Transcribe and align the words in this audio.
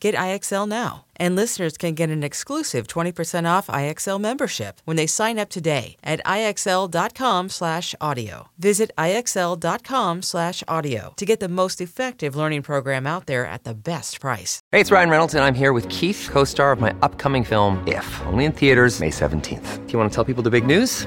Get 0.00 0.14
IXL 0.14 0.66
now. 0.68 1.04
And 1.16 1.36
listeners 1.36 1.76
can 1.76 1.94
get 1.94 2.10
an 2.10 2.22
exclusive 2.22 2.86
20% 2.86 3.46
off 3.46 3.66
IXL 3.66 4.20
membership 4.20 4.80
when 4.84 4.96
they 4.96 5.06
sign 5.06 5.38
up 5.38 5.48
today 5.48 5.96
at 6.02 6.20
IXL.com/audio. 6.24 8.48
Visit 8.58 8.90
IXL.com/audio 8.96 11.12
to 11.16 11.26
get 11.26 11.40
the 11.40 11.48
most 11.48 11.80
effective 11.80 12.36
learning 12.36 12.62
program 12.62 13.06
out 13.06 13.26
there 13.26 13.46
at 13.46 13.64
the 13.64 13.74
best 13.74 14.20
price. 14.20 14.60
Hey, 14.72 14.80
it's 14.80 14.90
Ryan 14.90 15.10
Reynolds 15.10 15.34
and 15.34 15.44
I'm 15.44 15.54
here 15.54 15.72
with 15.72 15.88
Keith, 15.88 16.28
co-star 16.30 16.72
of 16.72 16.80
my 16.80 16.94
upcoming 17.02 17.44
film 17.44 17.82
If, 17.86 18.20
only 18.26 18.44
in 18.44 18.52
theaters 18.52 19.00
May 19.00 19.10
17th. 19.10 19.86
Do 19.86 19.92
you 19.92 19.98
want 19.98 20.10
to 20.10 20.14
tell 20.14 20.24
people 20.24 20.42
the 20.42 20.50
big 20.50 20.66
news? 20.66 21.06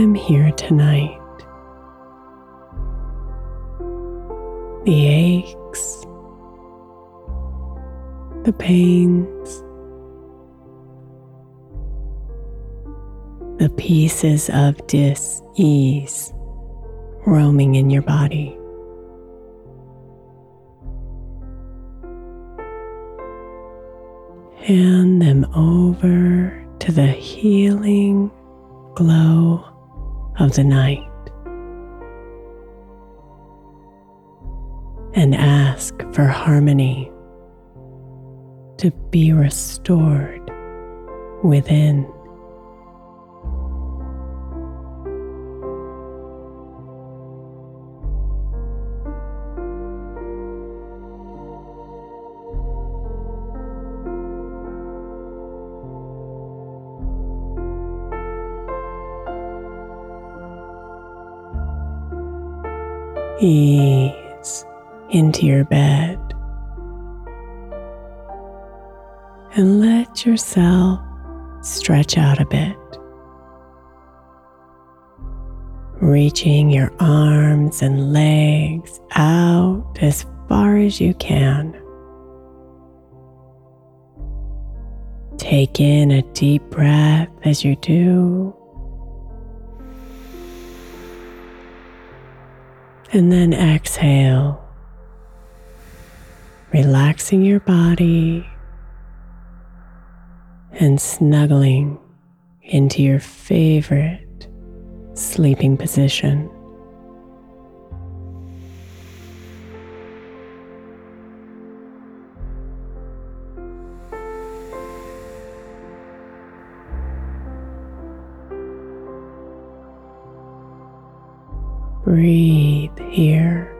Them 0.00 0.14
here 0.14 0.50
tonight. 0.52 1.20
The 4.86 5.06
aches, 5.06 6.06
the 8.44 8.54
pains, 8.58 9.62
the 13.58 13.68
pieces 13.76 14.48
of 14.54 14.86
dis 14.86 15.42
ease 15.56 16.32
roaming 17.26 17.74
in 17.74 17.90
your 17.90 18.00
body. 18.00 18.56
Hand 24.62 25.20
them 25.20 25.44
over 25.54 26.66
to 26.78 26.90
the 26.90 27.08
healing 27.08 28.30
glow 28.94 29.69
of 30.40 30.54
the 30.54 30.64
night 30.64 31.06
and 35.12 35.34
ask 35.34 35.94
for 36.14 36.24
harmony 36.24 37.12
to 38.78 38.90
be 39.10 39.32
restored 39.32 40.40
within. 41.44 42.10
Ease 63.42 64.66
into 65.08 65.46
your 65.46 65.64
bed 65.64 66.18
and 69.54 69.80
let 69.80 70.26
yourself 70.26 71.00
stretch 71.62 72.18
out 72.18 72.38
a 72.38 72.44
bit. 72.44 72.76
Reaching 76.02 76.68
your 76.68 76.92
arms 77.00 77.80
and 77.80 78.12
legs 78.12 79.00
out 79.12 79.98
as 80.02 80.26
far 80.46 80.76
as 80.76 81.00
you 81.00 81.14
can. 81.14 81.72
Take 85.38 85.80
in 85.80 86.10
a 86.10 86.20
deep 86.34 86.62
breath 86.64 87.30
as 87.44 87.64
you 87.64 87.74
do. 87.76 88.54
And 93.12 93.32
then 93.32 93.52
exhale, 93.52 94.64
relaxing 96.72 97.42
your 97.42 97.58
body 97.58 98.48
and 100.74 101.00
snuggling 101.00 101.98
into 102.62 103.02
your 103.02 103.18
favorite 103.18 104.46
sleeping 105.14 105.76
position. 105.76 106.48
Breathe 122.04 122.59
here. 122.98 123.76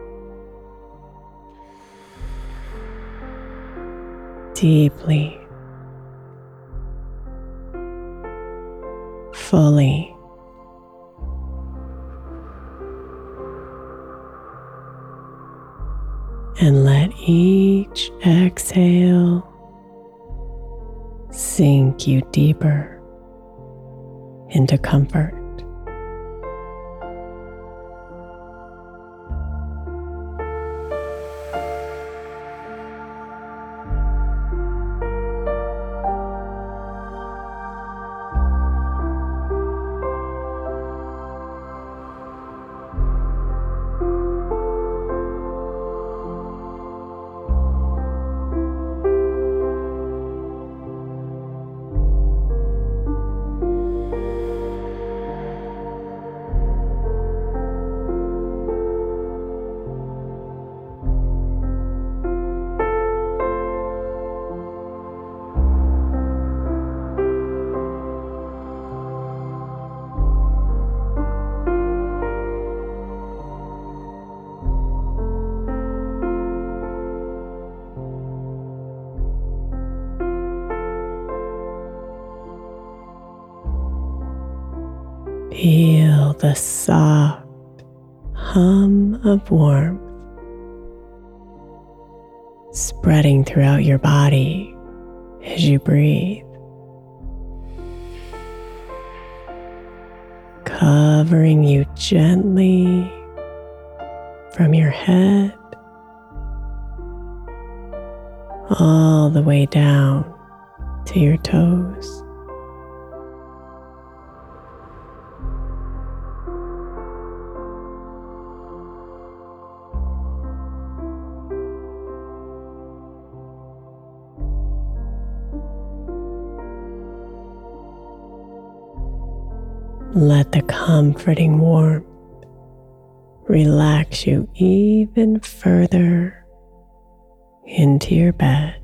Deeply, 4.53 5.39
fully. 9.33 10.15
And 16.59 16.85
let 16.85 17.09
each 17.17 18.11
exhale 18.23 19.47
sink 21.31 22.05
you 22.05 22.21
deeper 22.31 23.01
into 24.51 24.77
comfort. 24.77 25.40
Feel 85.71 86.33
the 86.33 86.53
soft 86.53 87.45
hum 88.33 89.21
of 89.23 89.49
warmth 89.49 90.01
spreading 92.75 93.45
throughout 93.45 93.85
your 93.85 93.97
body 93.97 94.75
as 95.45 95.63
you 95.63 95.79
breathe, 95.79 96.43
covering 100.65 101.63
you 101.63 101.85
gently 101.95 103.09
from 104.53 104.73
your 104.73 104.89
head 104.89 105.57
all 108.77 109.29
the 109.29 109.41
way 109.41 109.67
down 109.67 110.25
to 111.05 111.17
your 111.17 111.37
toes. 111.37 112.25
Let 130.31 130.53
the 130.53 130.61
comforting 130.61 131.59
warmth 131.59 132.05
relax 133.49 134.25
you 134.25 134.47
even 134.55 135.41
further 135.41 136.45
into 137.65 138.15
your 138.15 138.31
bed. 138.31 138.80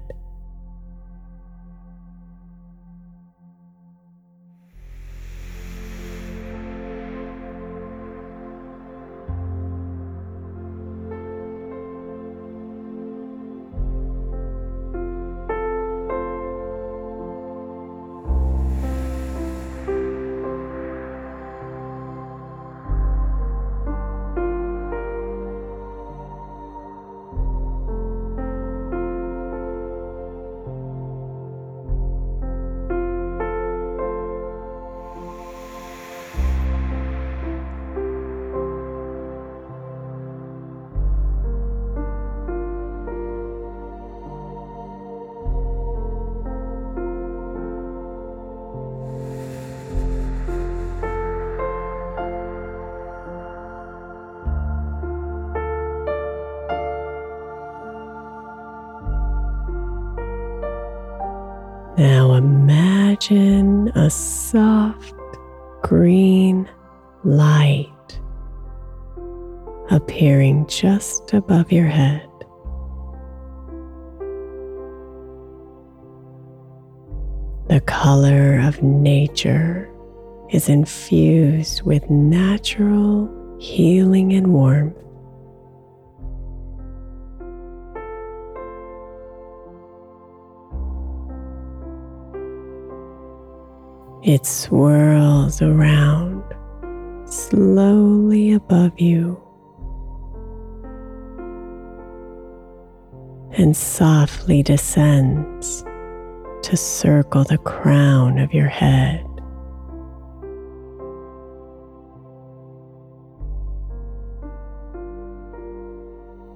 Appearing 69.90 70.68
just 70.68 71.34
above 71.34 71.72
your 71.72 71.86
head. 71.86 72.28
The 77.70 77.82
color 77.82 78.60
of 78.60 78.82
nature 78.82 79.90
is 80.50 80.70
infused 80.70 81.84
with 81.84 82.10
natural 82.10 83.30
healing 83.60 84.34
and 84.34 84.54
warmth. 84.54 84.96
It 94.24 94.46
swirls 94.46 95.62
around 95.62 96.44
slowly 97.26 98.52
above 98.52 99.00
you 99.00 99.47
and 103.58 103.76
softly 103.76 104.64
descends 104.64 105.84
to 106.64 106.78
circle 106.78 107.44
the 107.44 107.58
crown 107.58 108.38
of 108.38 108.54
your 108.54 108.68
head. 108.68 109.24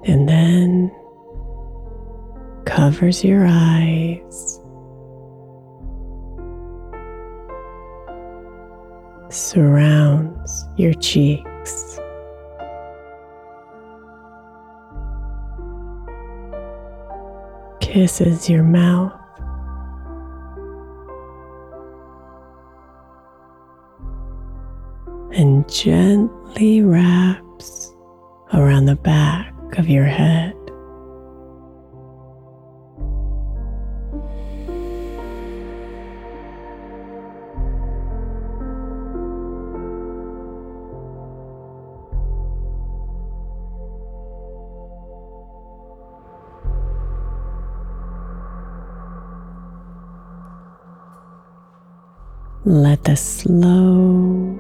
And 0.06 0.28
then 0.28 0.92
covers 2.66 3.24
your 3.24 3.46
eyes. 3.48 4.60
surrounds 9.32 10.66
your 10.78 10.94
cheek. 10.96 11.46
Kisses 17.92 18.50
your 18.50 18.64
mouth. 18.64 19.12
And 25.34 25.70
gently 25.70 26.84
wraps 26.84 27.94
around 28.54 28.86
the 28.86 28.96
back 28.96 29.54
of 29.78 29.90
your 29.90 30.06
head. 30.06 30.51
The 53.04 53.16
slow 53.16 54.60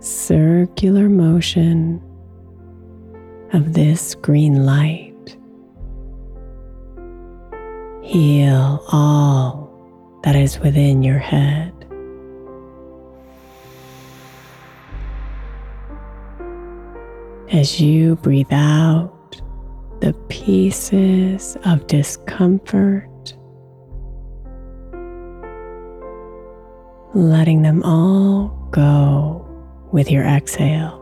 circular 0.00 1.10
motion 1.10 2.02
of 3.52 3.74
this 3.74 4.14
green 4.14 4.64
light 4.64 5.36
heal 8.02 8.82
all 8.90 9.70
that 10.22 10.36
is 10.36 10.58
within 10.60 11.02
your 11.02 11.18
head. 11.18 11.74
As 17.52 17.78
you 17.78 18.16
breathe 18.16 18.52
out 18.52 19.42
the 20.00 20.14
pieces 20.30 21.58
of 21.66 21.86
discomfort 21.86 23.09
letting 27.14 27.62
them 27.62 27.82
all 27.82 28.48
go 28.70 29.46
with 29.92 30.10
your 30.10 30.24
exhale. 30.24 30.96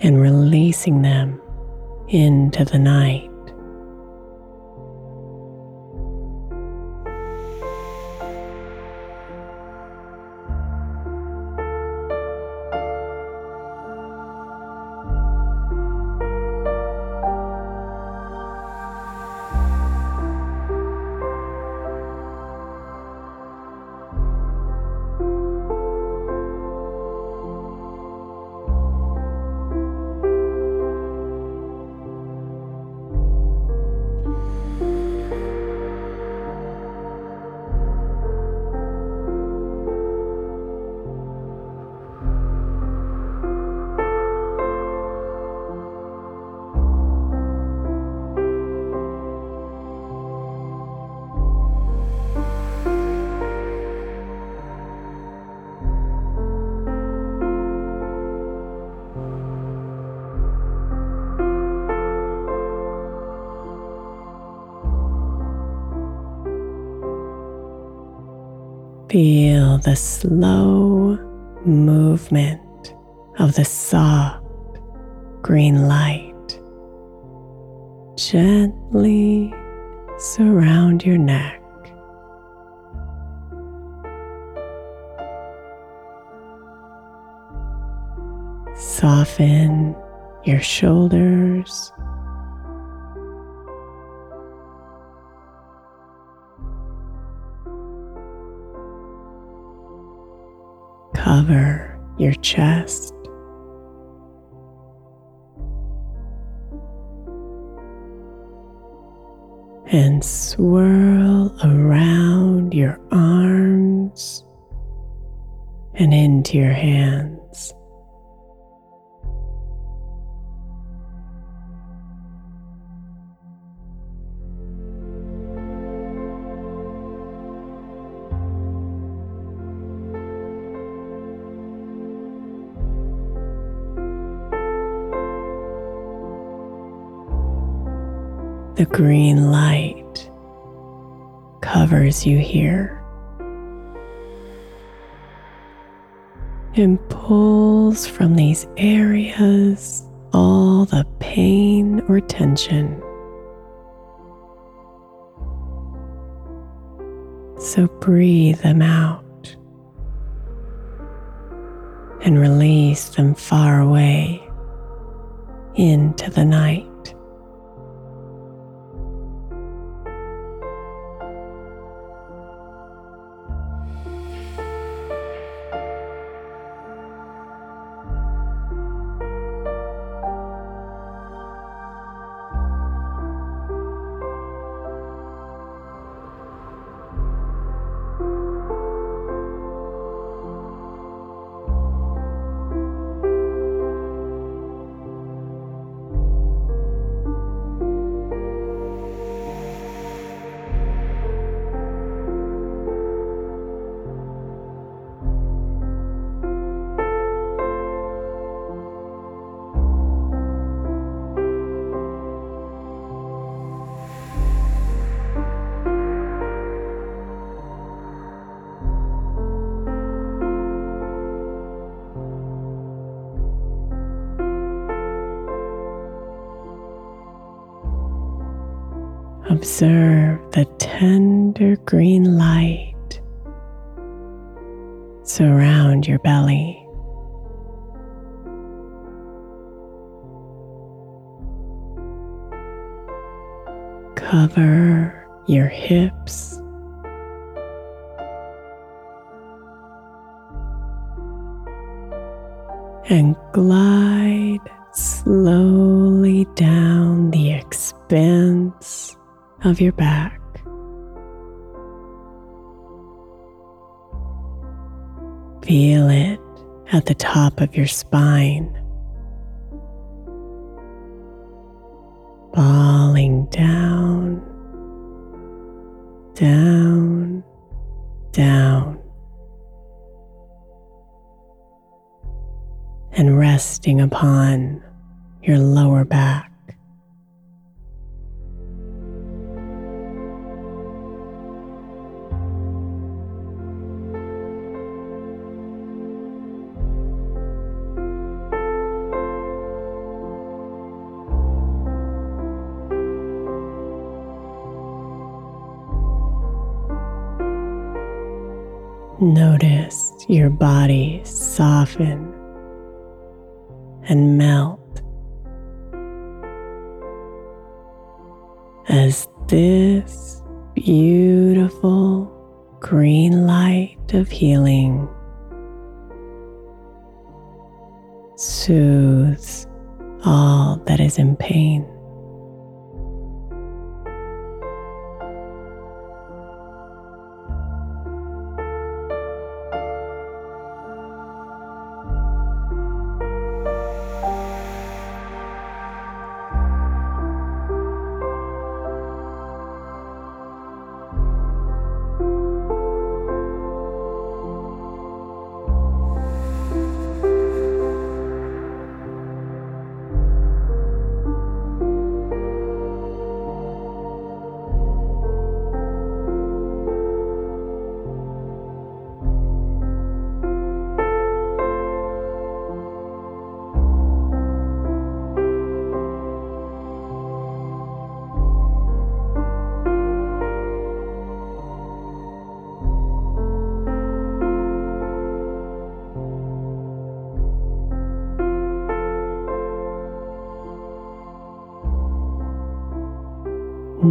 And 0.00 0.20
releasing 0.20 1.02
them 1.02 1.40
into 2.08 2.64
the 2.64 2.78
night. 2.78 3.29
Feel 69.10 69.78
the 69.78 69.96
slow 69.96 71.18
movement 71.64 72.94
of 73.40 73.56
the 73.56 73.64
soft 73.64 74.44
green 75.42 75.88
light 75.88 76.60
gently 78.16 79.52
surround 80.16 81.04
your 81.04 81.18
neck. 81.18 81.60
Soften 88.76 89.96
your 90.44 90.60
shoulders 90.60 91.92
cover 101.30 101.96
your 102.18 102.32
chest. 102.42 103.14
And 109.92 110.24
swirl 110.24 111.56
around 111.62 112.74
your 112.74 112.98
arms 113.12 114.44
and 115.94 116.12
into 116.12 116.58
your 116.58 116.72
hands. 116.72 117.29
Green 138.90 139.50
light 139.50 140.30
covers 141.62 142.26
you 142.26 142.38
here 142.38 143.00
and 146.74 146.98
pulls 147.08 148.06
from 148.06 148.34
these 148.36 148.66
areas 148.76 150.04
all 150.32 150.84
the 150.84 151.04
pain 151.18 152.00
or 152.08 152.20
tension. 152.20 153.00
So 157.58 157.86
breathe 158.00 158.58
them 158.60 158.82
out 158.82 159.24
and 162.22 162.38
release 162.38 163.10
them 163.10 163.34
far 163.34 163.80
away 163.80 164.42
into 165.74 166.30
the 166.30 166.44
night. 166.44 166.89
Observe 229.50 230.38
the 230.52 230.64
tender 230.78 231.74
green 231.78 232.38
light 232.38 233.20
surround 235.24 236.06
your 236.06 236.20
belly. 236.20 236.76
Cover 244.14 245.26
your 245.48 245.66
hips. 245.66 246.56
And 253.08 253.34
glide 253.52 254.60
slowly 254.92 256.46
down 256.54 257.32
the 257.32 257.50
expanse 257.50 258.99
of 259.64 259.80
your 259.80 259.92
back. 259.92 260.40
Feel 265.64 266.08
it 266.08 266.40
at 266.92 267.06
the 267.06 267.14
top 267.14 267.60
of 267.60 267.76
your 267.76 267.86
spine, 267.86 268.72
falling 272.54 273.46
down, 273.46 274.40
down, 276.34 277.44
down, 278.32 278.98
and 283.12 283.38
resting 283.38 284.00
upon 284.00 284.82
your 285.42 285.58
lower 285.58 286.04
back. 286.04 286.49
Notice 309.22 310.14
your 310.28 310.48
body 310.48 311.20
soften 311.24 312.32
and 314.04 314.38
melt 314.38 315.02
as 318.88 319.28
this 319.48 320.42
beautiful 320.74 322.32
green 322.80 323.46
light 323.46 323.98
of 324.14 324.30
healing 324.30 325.06
soothes 328.36 329.66
all 330.24 330.76
that 330.86 330.98
is 330.98 331.18
in 331.18 331.36
pain. 331.36 331.86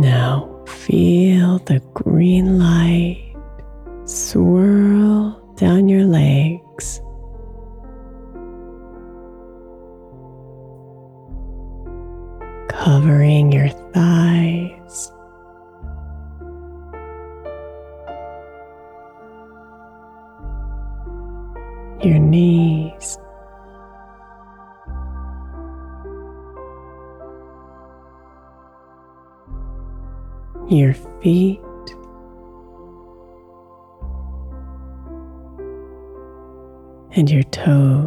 Now 0.10 0.66
feel 0.66 1.60
the 1.60 1.80
green 1.94 2.58
light 2.58 3.36
swirl 4.06 5.40
down 5.56 5.88
your 5.88 6.04
legs. 6.04 7.00
Covering 12.70 13.52
your 13.52 13.70
thighs. 13.94 15.09
Feet. 31.22 31.60
And 37.16 37.30
your 37.30 37.44
toes. 37.44 37.99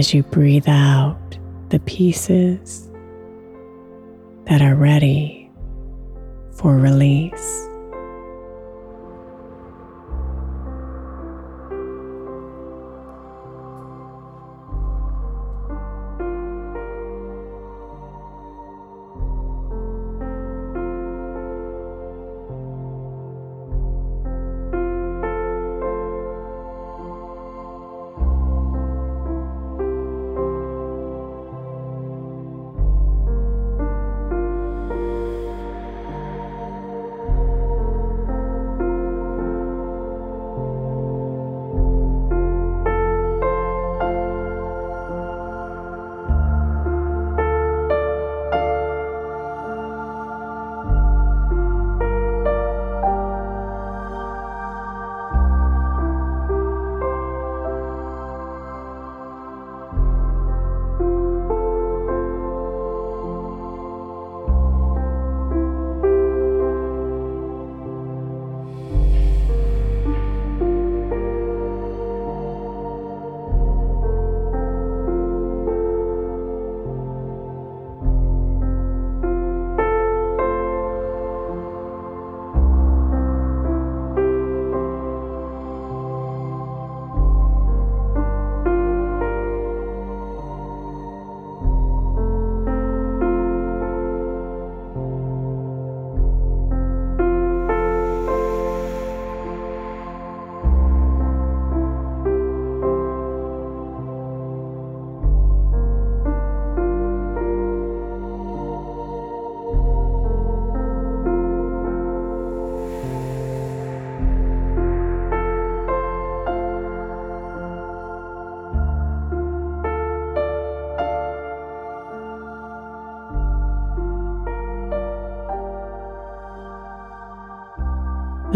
As 0.00 0.14
you 0.14 0.22
breathe 0.22 0.66
out 0.66 1.36
the 1.68 1.78
pieces 1.80 2.88
that 4.46 4.62
are 4.62 4.74
ready 4.74 5.50
for 6.52 6.78
release. 6.78 7.69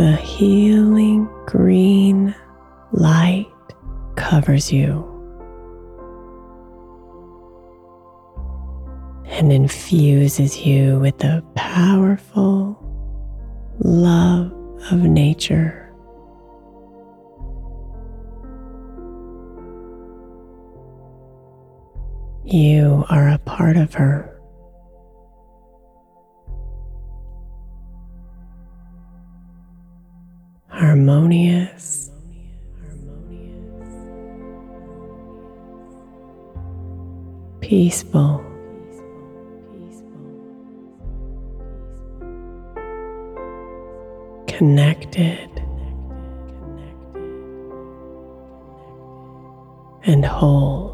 The 0.04 0.16
healing 0.16 1.26
green 1.46 2.34
light 2.92 3.46
covers 4.16 4.70
you 4.70 5.02
and 9.24 9.50
infuses 9.50 10.58
you 10.58 10.98
with 10.98 11.16
the 11.20 11.42
powerful 11.54 12.78
love 13.78 14.52
of 14.92 14.98
nature. 15.04 15.90
You 22.44 23.06
are 23.08 23.30
a 23.30 23.38
part 23.38 23.78
of 23.78 23.94
her. 23.94 24.33
Harmonious. 31.06 32.10
Peaceful. 37.60 38.42
Connected. 44.46 45.50
And 50.06 50.24
whole. 50.24 50.93